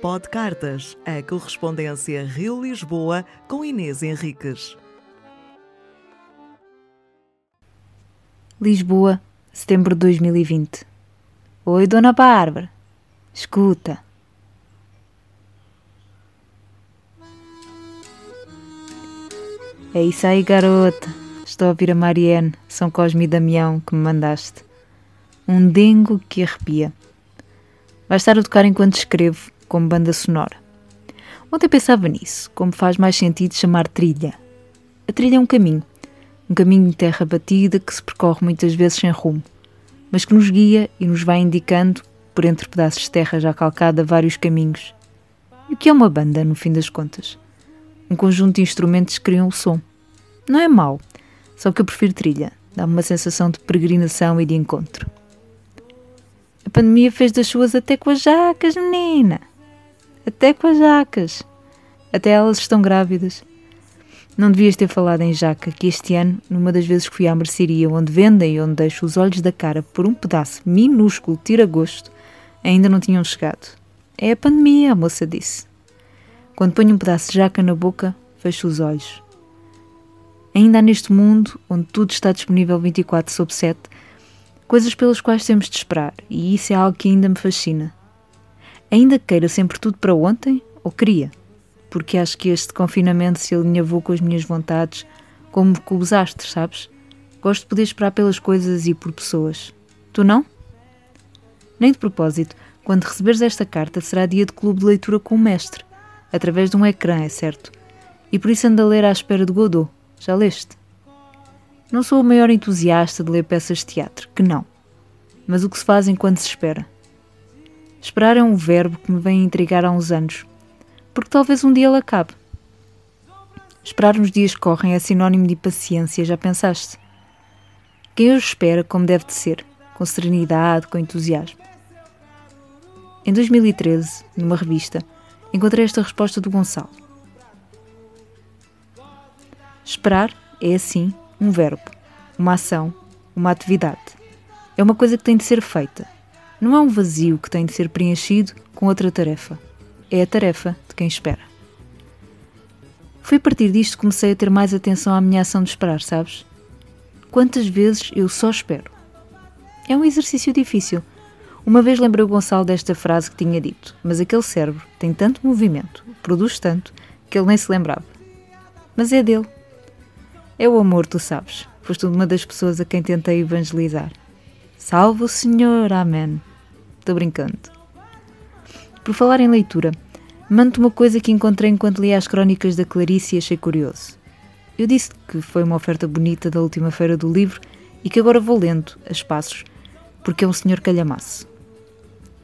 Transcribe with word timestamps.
Pod 0.00 0.30
Cartas, 0.30 0.96
a 1.04 1.22
correspondência 1.22 2.24
Rio-Lisboa 2.24 3.22
com 3.46 3.62
Inês 3.62 4.02
Henriques. 4.02 4.74
Lisboa, 8.58 9.20
setembro 9.52 9.94
de 9.94 9.98
2020. 9.98 10.86
Oi, 11.66 11.86
Dona 11.86 12.14
Bárbara. 12.14 12.70
Escuta. 13.34 13.98
É 19.92 20.02
isso 20.02 20.26
aí, 20.26 20.42
garota. 20.42 21.14
Estou 21.44 21.66
a 21.66 21.70
ouvir 21.72 21.90
a 21.90 21.94
Marianne, 21.94 22.54
São 22.66 22.90
Cosme 22.90 23.24
e 23.24 23.28
Damião, 23.28 23.80
que 23.80 23.94
me 23.94 24.00
mandaste. 24.00 24.64
Um 25.46 25.68
dengo 25.68 26.18
que 26.26 26.42
arrepia. 26.42 26.90
Vai 28.08 28.16
estar 28.16 28.38
a 28.38 28.42
tocar 28.42 28.64
enquanto 28.64 28.96
escrevo, 28.96 29.50
como 29.70 29.86
banda 29.86 30.12
sonora. 30.12 30.56
Ontem 31.50 31.68
pensava 31.68 32.08
nisso, 32.08 32.50
como 32.56 32.72
faz 32.72 32.96
mais 32.96 33.14
sentido 33.14 33.54
chamar 33.54 33.86
trilha. 33.86 34.34
A 35.08 35.12
trilha 35.12 35.36
é 35.36 35.38
um 35.38 35.46
caminho, 35.46 35.82
um 36.50 36.54
caminho 36.54 36.90
de 36.90 36.96
terra 36.96 37.24
batida 37.24 37.78
que 37.78 37.94
se 37.94 38.02
percorre 38.02 38.40
muitas 38.42 38.74
vezes 38.74 38.98
sem 38.98 39.10
rumo, 39.10 39.40
mas 40.10 40.24
que 40.24 40.34
nos 40.34 40.50
guia 40.50 40.90
e 40.98 41.06
nos 41.06 41.22
vai 41.22 41.38
indicando, 41.38 42.02
por 42.34 42.44
entre 42.44 42.68
pedaços 42.68 43.02
de 43.02 43.10
terra 43.12 43.38
já 43.38 43.54
calcada, 43.54 44.02
vários 44.02 44.36
caminhos. 44.36 44.92
E 45.68 45.74
o 45.74 45.76
que 45.76 45.88
é 45.88 45.92
uma 45.92 46.10
banda, 46.10 46.44
no 46.44 46.56
fim 46.56 46.72
das 46.72 46.88
contas? 46.88 47.38
Um 48.10 48.16
conjunto 48.16 48.56
de 48.56 48.62
instrumentos 48.62 49.18
que 49.18 49.24
criam 49.24 49.46
o 49.46 49.52
som. 49.52 49.80
Não 50.48 50.58
é 50.58 50.66
mau, 50.66 51.00
só 51.56 51.70
que 51.70 51.80
eu 51.80 51.84
prefiro 51.84 52.12
trilha. 52.12 52.50
Dá-me 52.74 52.92
uma 52.92 53.02
sensação 53.02 53.50
de 53.50 53.60
peregrinação 53.60 54.40
e 54.40 54.46
de 54.46 54.54
encontro. 54.54 55.08
A 56.66 56.70
pandemia 56.70 57.12
fez 57.12 57.30
das 57.30 57.46
suas 57.46 57.74
até 57.76 57.96
com 57.96 58.10
as 58.10 58.20
jacas, 58.20 58.74
menina. 58.74 59.49
Até 60.26 60.52
com 60.52 60.66
as 60.66 60.78
jacas. 60.78 61.42
Até 62.12 62.30
elas 62.30 62.58
estão 62.58 62.82
grávidas. 62.82 63.44
Não 64.36 64.50
devias 64.50 64.76
ter 64.76 64.88
falado 64.88 65.20
em 65.22 65.32
jaca, 65.32 65.70
que 65.70 65.86
este 65.86 66.14
ano, 66.14 66.40
numa 66.48 66.72
das 66.72 66.86
vezes 66.86 67.08
que 67.08 67.16
fui 67.16 67.28
à 67.28 67.34
mercearia 67.34 67.88
onde 67.90 68.12
vendem 68.12 68.56
e 68.56 68.60
onde 68.60 68.74
deixo 68.74 69.04
os 69.04 69.16
olhos 69.16 69.40
da 69.40 69.52
cara 69.52 69.82
por 69.82 70.06
um 70.06 70.14
pedaço 70.14 70.62
minúsculo 70.64 71.38
tira-gosto, 71.42 72.10
ainda 72.62 72.88
não 72.88 73.00
tinham 73.00 73.22
chegado. 73.22 73.76
É 74.16 74.32
a 74.32 74.36
pandemia, 74.36 74.92
a 74.92 74.94
moça 74.94 75.26
disse. 75.26 75.66
Quando 76.56 76.72
ponho 76.72 76.94
um 76.94 76.98
pedaço 76.98 77.32
de 77.32 77.38
jaca 77.38 77.62
na 77.62 77.74
boca, 77.74 78.14
fecho 78.38 78.66
os 78.66 78.80
olhos. 78.80 79.22
Ainda 80.54 80.78
há 80.78 80.82
neste 80.82 81.12
mundo, 81.12 81.58
onde 81.68 81.84
tudo 81.84 82.10
está 82.10 82.32
disponível 82.32 82.78
24 82.78 83.32
sobre 83.32 83.54
7, 83.54 83.78
coisas 84.66 84.94
pelas 84.94 85.20
quais 85.20 85.44
temos 85.44 85.68
de 85.68 85.76
esperar, 85.76 86.14
e 86.28 86.54
isso 86.54 86.72
é 86.72 86.76
algo 86.76 86.96
que 86.96 87.08
ainda 87.08 87.28
me 87.28 87.36
fascina. 87.36 87.94
Ainda 88.90 89.18
queira 89.20 89.48
sempre 89.48 89.78
tudo 89.78 89.98
para 89.98 90.14
ontem, 90.14 90.60
ou 90.82 90.90
queria? 90.90 91.30
Porque 91.88 92.18
acho 92.18 92.36
que 92.36 92.48
este 92.48 92.72
confinamento 92.72 93.38
se 93.38 93.54
alinhavou 93.54 94.02
com 94.02 94.12
as 94.12 94.20
minhas 94.20 94.42
vontades, 94.42 95.06
como 95.52 95.80
com 95.80 95.96
os 95.96 96.12
astros, 96.12 96.50
sabes? 96.50 96.90
Gosto 97.40 97.62
de 97.62 97.68
poder 97.68 97.82
esperar 97.82 98.10
pelas 98.10 98.38
coisas 98.38 98.86
e 98.86 98.94
por 98.94 99.12
pessoas. 99.12 99.72
Tu 100.12 100.24
não? 100.24 100.44
Nem 101.78 101.92
de 101.92 101.98
propósito, 101.98 102.56
quando 102.84 103.04
receberes 103.04 103.40
esta 103.40 103.64
carta 103.64 104.00
será 104.00 104.26
dia 104.26 104.44
de 104.44 104.52
clube 104.52 104.80
de 104.80 104.86
leitura 104.86 105.20
com 105.20 105.36
o 105.36 105.38
mestre, 105.38 105.84
através 106.32 106.68
de 106.68 106.76
um 106.76 106.84
ecrã, 106.84 107.22
é 107.22 107.28
certo. 107.28 107.70
E 108.32 108.38
por 108.38 108.50
isso 108.50 108.66
ando 108.66 108.82
a 108.82 108.86
ler 108.86 109.04
à 109.04 109.12
espera 109.12 109.46
de 109.46 109.52
Godot. 109.52 109.88
Já 110.18 110.34
leste? 110.34 110.76
Não 111.92 112.02
sou 112.02 112.20
o 112.20 112.24
maior 112.24 112.50
entusiasta 112.50 113.22
de 113.22 113.30
ler 113.30 113.44
peças 113.44 113.78
de 113.78 113.86
teatro, 113.86 114.28
que 114.34 114.42
não. 114.42 114.64
Mas 115.46 115.64
o 115.64 115.70
que 115.70 115.78
se 115.78 115.84
faz 115.84 116.08
enquanto 116.08 116.38
se 116.38 116.48
espera? 116.48 116.86
Esperar 118.00 118.36
é 118.36 118.42
um 118.42 118.56
verbo 118.56 118.98
que 118.98 119.12
me 119.12 119.20
vem 119.20 119.44
intrigar 119.44 119.84
há 119.84 119.90
uns 119.90 120.10
anos, 120.10 120.46
porque 121.12 121.28
talvez 121.28 121.62
um 121.62 121.72
dia 121.72 121.86
ele 121.86 121.98
acabe. 121.98 122.34
Esperar 123.84 124.16
nos 124.16 124.30
dias 124.30 124.54
que 124.54 124.60
correm 124.60 124.94
é 124.94 124.98
sinónimo 124.98 125.46
de 125.46 125.54
paciência, 125.54 126.24
já 126.24 126.36
pensaste? 126.36 126.98
Quem 128.14 128.32
hoje 128.34 128.46
espera 128.46 128.82
como 128.82 129.04
deve 129.04 129.24
de 129.24 129.34
ser, 129.34 129.64
com 129.94 130.04
serenidade, 130.06 130.86
com 130.86 130.98
entusiasmo. 130.98 131.60
Em 133.24 133.32
2013, 133.32 134.24
numa 134.36 134.56
revista, 134.56 135.00
encontrei 135.52 135.84
esta 135.84 136.00
resposta 136.02 136.40
do 136.40 136.50
Gonçalo. 136.50 136.90
Esperar 139.84 140.32
é, 140.60 140.74
assim, 140.74 141.12
um 141.40 141.50
verbo, 141.50 141.82
uma 142.38 142.54
ação, 142.54 142.94
uma 143.36 143.50
atividade. 143.50 144.00
É 144.76 144.82
uma 144.82 144.94
coisa 144.94 145.18
que 145.18 145.24
tem 145.24 145.36
de 145.36 145.44
ser 145.44 145.60
feita. 145.60 146.19
Não 146.60 146.76
é 146.76 146.80
um 146.80 146.88
vazio 146.88 147.38
que 147.38 147.48
tem 147.48 147.64
de 147.64 147.72
ser 147.72 147.88
preenchido 147.88 148.52
com 148.74 148.86
outra 148.86 149.10
tarefa. 149.10 149.58
É 150.10 150.20
a 150.20 150.26
tarefa 150.26 150.76
de 150.88 150.94
quem 150.94 151.06
espera. 151.06 151.40
Foi 153.22 153.38
a 153.38 153.40
partir 153.40 153.70
disto 153.70 153.92
que 153.92 154.00
comecei 154.00 154.32
a 154.32 154.36
ter 154.36 154.50
mais 154.50 154.74
atenção 154.74 155.14
à 155.14 155.20
minha 155.20 155.40
ação 155.40 155.62
de 155.62 155.70
esperar, 155.70 156.02
sabes? 156.02 156.44
Quantas 157.30 157.66
vezes 157.66 158.10
eu 158.14 158.28
só 158.28 158.50
espero? 158.50 158.90
É 159.88 159.96
um 159.96 160.04
exercício 160.04 160.52
difícil. 160.52 161.02
Uma 161.64 161.80
vez 161.80 161.98
lembrei 161.98 162.24
o 162.24 162.28
Gonçalo 162.28 162.64
desta 162.64 162.94
frase 162.94 163.30
que 163.30 163.36
tinha 163.36 163.60
dito, 163.60 163.94
mas 164.02 164.20
aquele 164.20 164.42
cérebro 164.42 164.82
tem 164.98 165.14
tanto 165.14 165.46
movimento, 165.46 166.04
produz 166.22 166.58
tanto, 166.58 166.92
que 167.30 167.38
ele 167.38 167.46
nem 167.46 167.56
se 167.56 167.70
lembrava. 167.70 168.04
Mas 168.96 169.12
é 169.12 169.22
dele. 169.22 169.46
É 170.58 170.68
o 170.68 170.78
amor, 170.78 171.06
tu 171.06 171.18
sabes. 171.18 171.66
Foste 171.82 172.04
uma 172.04 172.26
das 172.26 172.44
pessoas 172.44 172.80
a 172.80 172.84
quem 172.84 173.02
tentei 173.02 173.40
evangelizar. 173.40 174.12
Salve 174.76 175.24
o 175.24 175.28
Senhor, 175.28 175.92
Amém. 175.92 176.40
Estou 177.00 177.14
brincando. 177.14 177.58
Por 179.02 179.14
falar 179.14 179.40
em 179.40 179.48
leitura, 179.48 179.90
mando-te 180.48 180.78
uma 180.78 180.90
coisa 180.90 181.18
que 181.18 181.32
encontrei 181.32 181.70
enquanto 181.70 182.00
lia 182.00 182.16
as 182.16 182.28
crónicas 182.28 182.76
da 182.76 182.84
Clarice 182.84 183.34
e 183.34 183.38
achei 183.38 183.56
curioso. 183.56 184.16
Eu 184.78 184.86
disse 184.86 185.10
que 185.26 185.42
foi 185.42 185.64
uma 185.64 185.76
oferta 185.76 186.06
bonita 186.06 186.48
da 186.48 186.60
última 186.60 186.90
feira 186.90 187.16
do 187.16 187.32
livro 187.32 187.60
e 188.04 188.08
que 188.08 188.20
agora 188.20 188.38
vou 188.38 188.58
lendo, 188.58 188.96
a 189.08 189.12
espaços, 189.12 189.64
porque 190.22 190.44
é 190.44 190.48
um 190.48 190.52
senhor 190.52 190.80
calhamaço. 190.80 191.48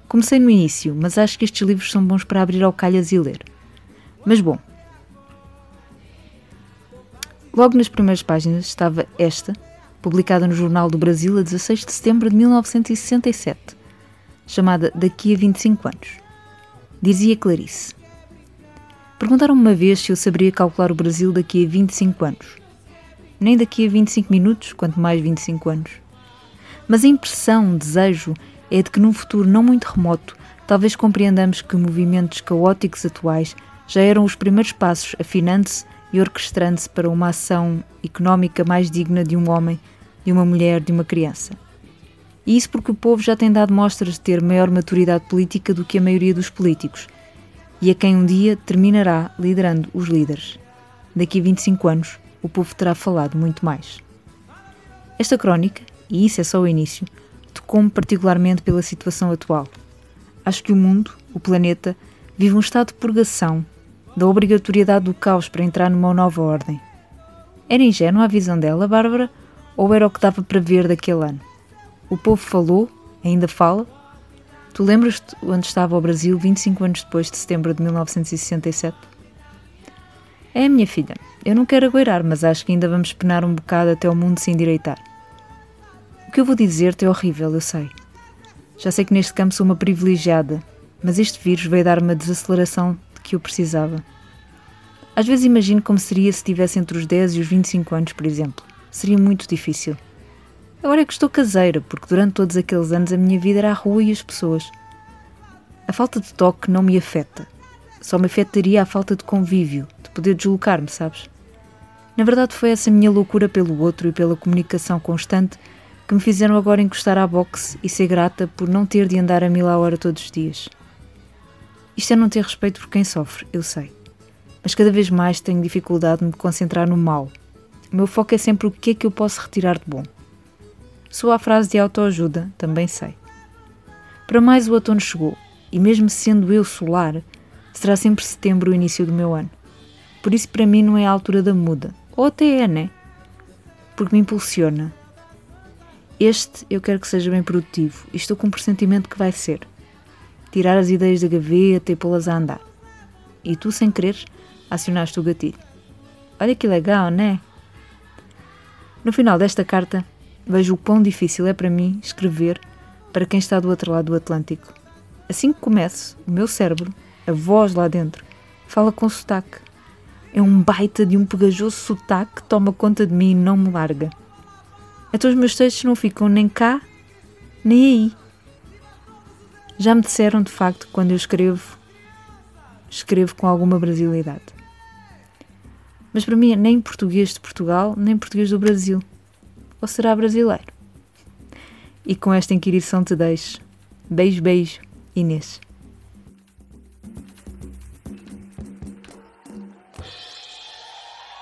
Comecei 0.09 0.39
no 0.39 0.51
início, 0.51 0.97
mas 1.01 1.17
acho 1.17 1.39
que 1.39 1.45
estes 1.45 1.67
livros 1.67 1.93
são 1.93 2.05
bons 2.05 2.25
para 2.25 2.43
abrir 2.43 2.63
ao 2.63 2.73
calhas 2.73 3.13
e 3.13 3.19
ler. 3.19 3.41
Mas 4.25 4.41
bom, 4.41 4.59
Logo 7.57 7.79
nas 7.79 7.89
primeiras 7.89 8.23
páginas 8.23 8.67
estava 8.67 9.07
esta, 9.19 9.55
publicada 10.03 10.47
no 10.47 10.55
Jornal 10.55 10.91
do 10.91 10.99
Brasil 10.99 11.39
a 11.39 11.43
16 11.43 11.87
de 11.87 11.93
setembro 11.93 12.29
de 12.29 12.37
1967, 12.37 13.59
chamada 14.47 14.93
Daqui 14.95 15.35
a 15.35 15.37
25 15.37 15.89
anos. 15.89 16.09
Dizia 17.03 17.37
Clarice. 17.37 17.95
Perguntaram-me 19.19 19.61
uma 19.61 19.75
vez 19.75 20.01
se 20.01 20.13
eu 20.13 20.17
saberia 20.17 20.53
calcular 20.53 20.93
o 20.93 20.95
Brasil 20.95 21.33
daqui 21.33 21.65
a 21.65 21.69
25 21.69 22.25
anos. 22.25 22.47
Nem 23.41 23.57
daqui 23.57 23.87
a 23.87 23.91
25 23.91 24.33
minutos, 24.33 24.73
quanto 24.73 25.01
mais 25.01 25.21
25 25.21 25.69
anos. 25.69 25.91
Mas 26.87 27.05
a 27.05 27.09
impressão, 27.09 27.77
desejo, 27.77 28.35
é 28.71 28.83
de 28.83 28.91
que 28.91 29.01
num 29.01 29.13
futuro 29.13 29.49
não 29.49 29.63
muito 29.63 29.85
remoto, 29.85 30.37
talvez 30.67 30.95
compreendamos 30.95 31.63
que 31.63 31.77
movimentos 31.77 32.41
caóticos 32.41 33.05
atuais 33.05 33.57
já 33.87 34.01
eram 34.01 34.25
os 34.25 34.35
primeiros 34.35 34.73
passos 34.73 35.15
afinando-se 35.19 35.85
e 36.13 36.21
orquestrando-se 36.21 36.89
para 36.89 37.09
uma 37.09 37.29
ação 37.29 37.83
económica 38.05 38.65
mais 38.65 38.91
digna 38.91 39.25
de 39.25 39.37
um 39.37 39.51
homem, 39.51 39.79
de 40.25 40.33
uma 40.33 40.45
mulher, 40.45 40.81
de 40.81 40.93
uma 40.93 41.05
criança. 41.05 41.53
E 42.47 42.57
isso 42.57 42.71
porque 42.71 42.93
o 42.93 42.95
povo 42.95 43.21
já 43.23 43.37
tem 43.37 43.51
dado 43.51 43.75
mostras 43.75 44.15
de 44.15 44.21
ter 44.21 44.41
maior 44.41 44.71
maturidade 44.71 45.25
política 45.25 45.75
do 45.75 45.85
que 45.85 45.99
a 45.99 46.01
maioria 46.01 46.33
dos 46.33 46.49
políticos, 46.49 47.09
e 47.83 47.91
a 47.91 47.95
quem 47.95 48.17
um 48.17 48.25
dia 48.25 48.57
terminará 48.57 49.33
liderando 49.39 49.89
os 49.93 50.09
líderes. 50.09 50.59
Daqui 51.15 51.41
a 51.41 51.43
25 51.43 51.89
anos, 51.89 52.19
o 52.43 52.49
povo 52.49 52.75
terá 52.75 52.95
falado 52.95 53.37
muito 53.37 53.65
mais. 53.65 53.99
Esta 55.19 55.37
crónica, 55.37 55.83
e 56.09 56.25
isso 56.25 56.41
é 56.41 56.45
só 56.45 56.61
o 56.61 56.69
início, 56.69 57.07
tocou-me 57.53 57.91
particularmente 57.91 58.63
pela 58.63 58.83
situação 58.83 59.31
atual. 59.33 59.67
Acho 60.45 60.63
que 60.63 60.73
o 60.73 60.77
mundo, 60.77 61.13
o 61.35 61.41
planeta, 61.41 61.97
vive 62.39 62.55
um 62.55 62.61
estado 62.61 62.89
de 62.89 62.95
purgação 62.95 63.65
da 64.17 64.27
obrigatoriedade 64.27 65.07
do 65.07 65.15
caos 65.15 65.49
para 65.49 65.65
entrar 65.65 65.91
numa 65.91 66.15
nova 66.15 66.41
ordem. 66.41 66.81
Era 67.69 67.83
ingênua 67.83 68.25
a 68.25 68.29
visão 68.29 68.59
dela, 68.59 68.87
Bárbara, 68.87 69.29
ou 69.77 69.93
era 69.93 70.07
o 70.07 70.11
que 70.11 70.21
dava 70.21 70.43
para 70.43 70.61
ver 70.61 70.87
daquele 70.87 71.25
ano? 71.25 71.41
O 72.09 72.17
povo 72.17 72.41
falou, 72.41 72.89
ainda 73.25 73.49
fala. 73.49 73.87
Tu 74.73 74.83
lembras-te 74.83 75.35
onde 75.43 75.67
estava 75.67 75.97
o 75.97 76.01
Brasil 76.01 76.39
25 76.39 76.85
anos 76.85 77.03
depois 77.03 77.31
de 77.31 77.37
setembro 77.37 77.73
de 77.75 77.83
1967? 77.83 78.97
É, 80.55 80.69
minha 80.69 80.87
filha, 80.87 81.15
eu 81.45 81.55
não 81.55 81.67
quero 81.67 81.87
agoirar, 81.87 82.25
mas 82.25 82.45
acho 82.45 82.65
que 82.65 82.73
ainda 82.73 82.89
vamos 82.89 83.13
penar 83.13 83.45
um 83.45 83.55
bocado 83.55 83.91
até 83.91 84.09
o 84.09 84.15
mundo 84.15 84.39
se 84.39 84.51
endireitar. 84.51 84.99
O 86.29 86.31
que 86.31 86.41
eu 86.41 86.45
vou 86.45 86.55
dizer-te 86.55 87.05
é 87.05 87.09
horrível, 87.09 87.53
eu 87.53 87.61
sei. 87.61 87.91
Já 88.79 88.91
sei 88.91 89.05
que 89.05 89.13
neste 89.13 89.35
campo 89.35 89.55
sou 89.55 89.65
uma 89.65 89.77
privilegiada, 89.77 90.63
mas 91.03 91.19
este 91.19 91.43
vírus 91.43 91.67
veio 91.67 91.85
dar-me 91.85 92.13
a 92.13 92.15
desaceleração 92.15 92.97
que 93.23 93.35
eu 93.35 93.41
precisava. 93.41 94.03
Às 95.15 95.27
vezes 95.27 95.45
imagino 95.45 95.81
como 95.81 95.99
seria 95.99 96.33
se 96.33 96.45
tivesse 96.45 96.79
entre 96.79 96.99
os 96.99 97.07
10 97.07 97.35
e 97.35 97.41
os 97.41 97.47
25 97.47 97.95
anos, 97.95 98.13
por 98.13 98.27
exemplo. 98.27 98.65
Seria 98.91 99.17
muito 99.17 99.49
difícil. 99.49 99.97
Agora 100.83 101.01
é 101.01 101.05
que 101.05 101.13
estou 101.13 101.29
caseira, 101.29 101.81
porque 101.81 102.07
durante 102.09 102.35
todos 102.35 102.57
aqueles 102.57 102.93
anos 102.93 103.13
a 103.13 103.17
minha 103.17 103.41
vida 103.41 103.59
era 103.59 103.71
a 103.71 103.75
rua 103.75 104.03
e 104.03 104.13
as 104.13 104.23
pessoas. 104.23 104.71
A 105.89 105.93
falta 105.93 106.21
de 106.21 106.33
toque 106.35 106.71
não 106.71 106.83
me 106.83 106.97
afeta. 106.97 107.47
Só 108.01 108.19
me 108.19 108.27
afetaria 108.27 108.83
a 108.83 108.87
falta 108.87 109.17
de 109.17 109.25
convívio, 109.25 109.87
de 110.03 110.11
poder 110.11 110.35
deslocar-me, 110.35 110.89
sabes? 110.89 111.29
Na 112.17 112.25
verdade, 112.25 112.55
foi 112.55 112.71
essa 112.71 112.91
minha 112.91 113.11
loucura 113.11 113.49
pelo 113.49 113.79
outro 113.81 114.09
e 114.09 114.13
pela 114.13 114.37
comunicação 114.37 114.99
constante 114.99 115.59
que 116.07 116.15
me 116.15 116.21
fizeram 116.21 116.57
agora 116.57 116.81
encostar 116.81 117.19
à 117.19 117.27
boxe 117.27 117.79
e 117.83 117.89
ser 117.89 118.07
grata 118.07 118.47
por 118.57 118.69
não 118.69 118.87
ter 118.87 119.09
de 119.09 119.19
andar 119.19 119.43
a 119.43 119.51
mil 119.51 119.69
a 119.69 119.77
hora 119.77 119.99
todos 119.99 120.25
os 120.25 120.31
dias. 120.31 120.69
Isto 121.97 122.13
é 122.13 122.17
não 122.17 122.29
ter 122.29 122.43
respeito 122.43 122.81
por 122.81 122.89
quem 122.89 123.03
sofre, 123.03 123.47
eu 123.53 123.63
sei. 123.63 123.93
Mas 124.63 124.75
cada 124.75 124.93
vez 124.93 125.11
mais 125.11 125.41
tenho 125.41 125.63
dificuldade 125.63 126.21
de 126.21 126.27
me 126.27 126.33
concentrar 126.33 126.89
no 126.89 126.97
mal. 126.97 127.31
O 127.93 127.97
meu 127.97 128.07
foco 128.07 128.35
é 128.35 128.39
sempre 128.39 128.67
o 128.67 128.71
que 128.71 128.91
é 128.91 128.95
que 128.95 129.07
eu 129.07 129.11
posso 129.11 129.41
retirar 129.41 129.79
de 129.79 129.85
bom. 129.87 130.03
Sou 131.11 131.31
a 131.31 131.39
frase 131.39 131.71
de 131.71 131.79
autoajuda, 131.79 132.51
também 132.59 132.87
sei. 132.87 133.15
Para 134.27 134.41
mais 134.41 134.69
o 134.69 134.73
outono 134.73 135.01
chegou, 135.01 135.37
e 135.71 135.79
mesmo 135.79 136.11
sendo 136.11 136.53
eu 136.53 136.65
solar, 136.65 137.23
será 137.73 137.97
sempre 137.97 138.25
setembro 138.25 138.71
o 138.71 138.75
início 138.75 139.07
do 139.07 139.13
meu 139.13 139.35
ano. 139.35 139.51
Por 140.23 140.35
isso 140.35 140.49
para 140.49 140.67
mim 140.67 140.83
não 140.83 140.99
é 140.99 141.07
a 141.07 141.11
altura 141.11 141.43
da 141.43 141.55
muda, 141.55 141.95
ou 142.17 142.25
até 142.25 142.63
é, 142.63 142.69
né? 142.69 142.91
Porque 143.95 144.15
me 144.15 144.21
impulsiona. 144.21 144.93
Este 146.19 146.67
eu 146.69 146.81
quero 146.81 146.99
que 146.99 147.07
seja 147.07 147.31
bem 147.31 147.43
produtivo 147.43 148.07
e 148.13 148.17
estou 148.17 148.37
com 148.37 148.47
um 148.47 148.51
pressentimento 148.51 149.09
que 149.09 149.19
vai 149.19 149.31
ser. 149.31 149.61
Tirar 150.51 150.79
as 150.79 150.89
ideias 150.89 151.21
da 151.21 151.29
gaveta 151.29 151.93
e 151.93 151.97
pô-las 151.97 152.27
a 152.27 152.37
andar. 152.37 152.61
E 153.45 153.55
tu, 153.55 153.71
sem 153.71 153.91
querer, 153.91 154.17
acionaste 154.71 155.21
o 155.21 155.23
gatilho. 155.23 155.59
Olha 156.41 156.55
que 156.55 156.67
legal, 156.67 157.11
né? 157.11 157.39
No 159.05 159.13
final 159.13 159.39
desta 159.39 159.65
carta, 159.65 160.05
vejo 160.47 160.75
o 160.75 160.77
quão 160.77 161.03
difícil 161.03 161.47
é 161.47 161.53
para 161.53 161.69
mim 161.69 161.99
escrever 162.03 162.61
para 163.13 163.27
quem 163.27 163.39
está 163.39 163.59
do 163.59 163.69
outro 163.69 163.91
lado 163.91 164.07
do 164.07 164.15
Atlântico. 164.15 164.73
Assim 165.29 165.53
que 165.53 165.61
começo, 165.61 166.17
o 166.27 166.31
meu 166.31 166.47
cérebro, 166.47 166.95
a 167.27 167.33
voz 167.33 167.75
lá 167.75 167.89
dentro, 167.89 168.25
fala 168.69 168.93
com 168.93 169.09
sotaque. 169.09 169.59
É 170.33 170.41
um 170.41 170.63
baita 170.63 171.05
de 171.05 171.17
um 171.17 171.27
pegajoso 171.27 171.77
sotaque 171.77 172.37
que 172.37 172.43
toma 172.45 172.73
conta 172.73 173.07
de 173.07 173.13
mim 173.13 173.33
e 173.33 173.35
não 173.35 173.57
me 173.57 173.71
larga. 173.71 174.11
Então 175.13 175.31
os 175.31 175.37
meus 175.37 175.57
textos 175.57 175.85
não 175.85 175.97
ficam 175.97 176.29
nem 176.29 176.49
cá, 176.49 176.81
nem 177.65 177.85
aí. 177.85 178.13
Já 179.79 179.95
me 179.95 180.03
disseram 180.03 180.43
de 180.43 180.53
facto 180.53 180.87
quando 180.93 181.11
eu 181.11 181.17
escrevo, 181.17 181.79
escrevo 182.89 183.35
com 183.35 183.47
alguma 183.47 183.79
brasilidade. 183.79 184.45
Mas 186.13 186.25
para 186.25 186.37
mim 186.37 186.55
nem 186.55 186.81
português 186.81 187.35
de 187.35 187.41
Portugal, 187.41 187.95
nem 187.97 188.17
português 188.17 188.51
do 188.51 188.59
Brasil. 188.59 189.03
Ou 189.81 189.89
será 189.89 190.15
brasileiro? 190.15 190.65
E 192.05 192.15
com 192.15 192.33
esta 192.33 192.55
inquirição 192.55 193.03
te 193.03 193.17
deixo. 193.17 193.61
Beijo, 194.09 194.41
beijo, 194.43 194.81
Inês. 195.15 195.61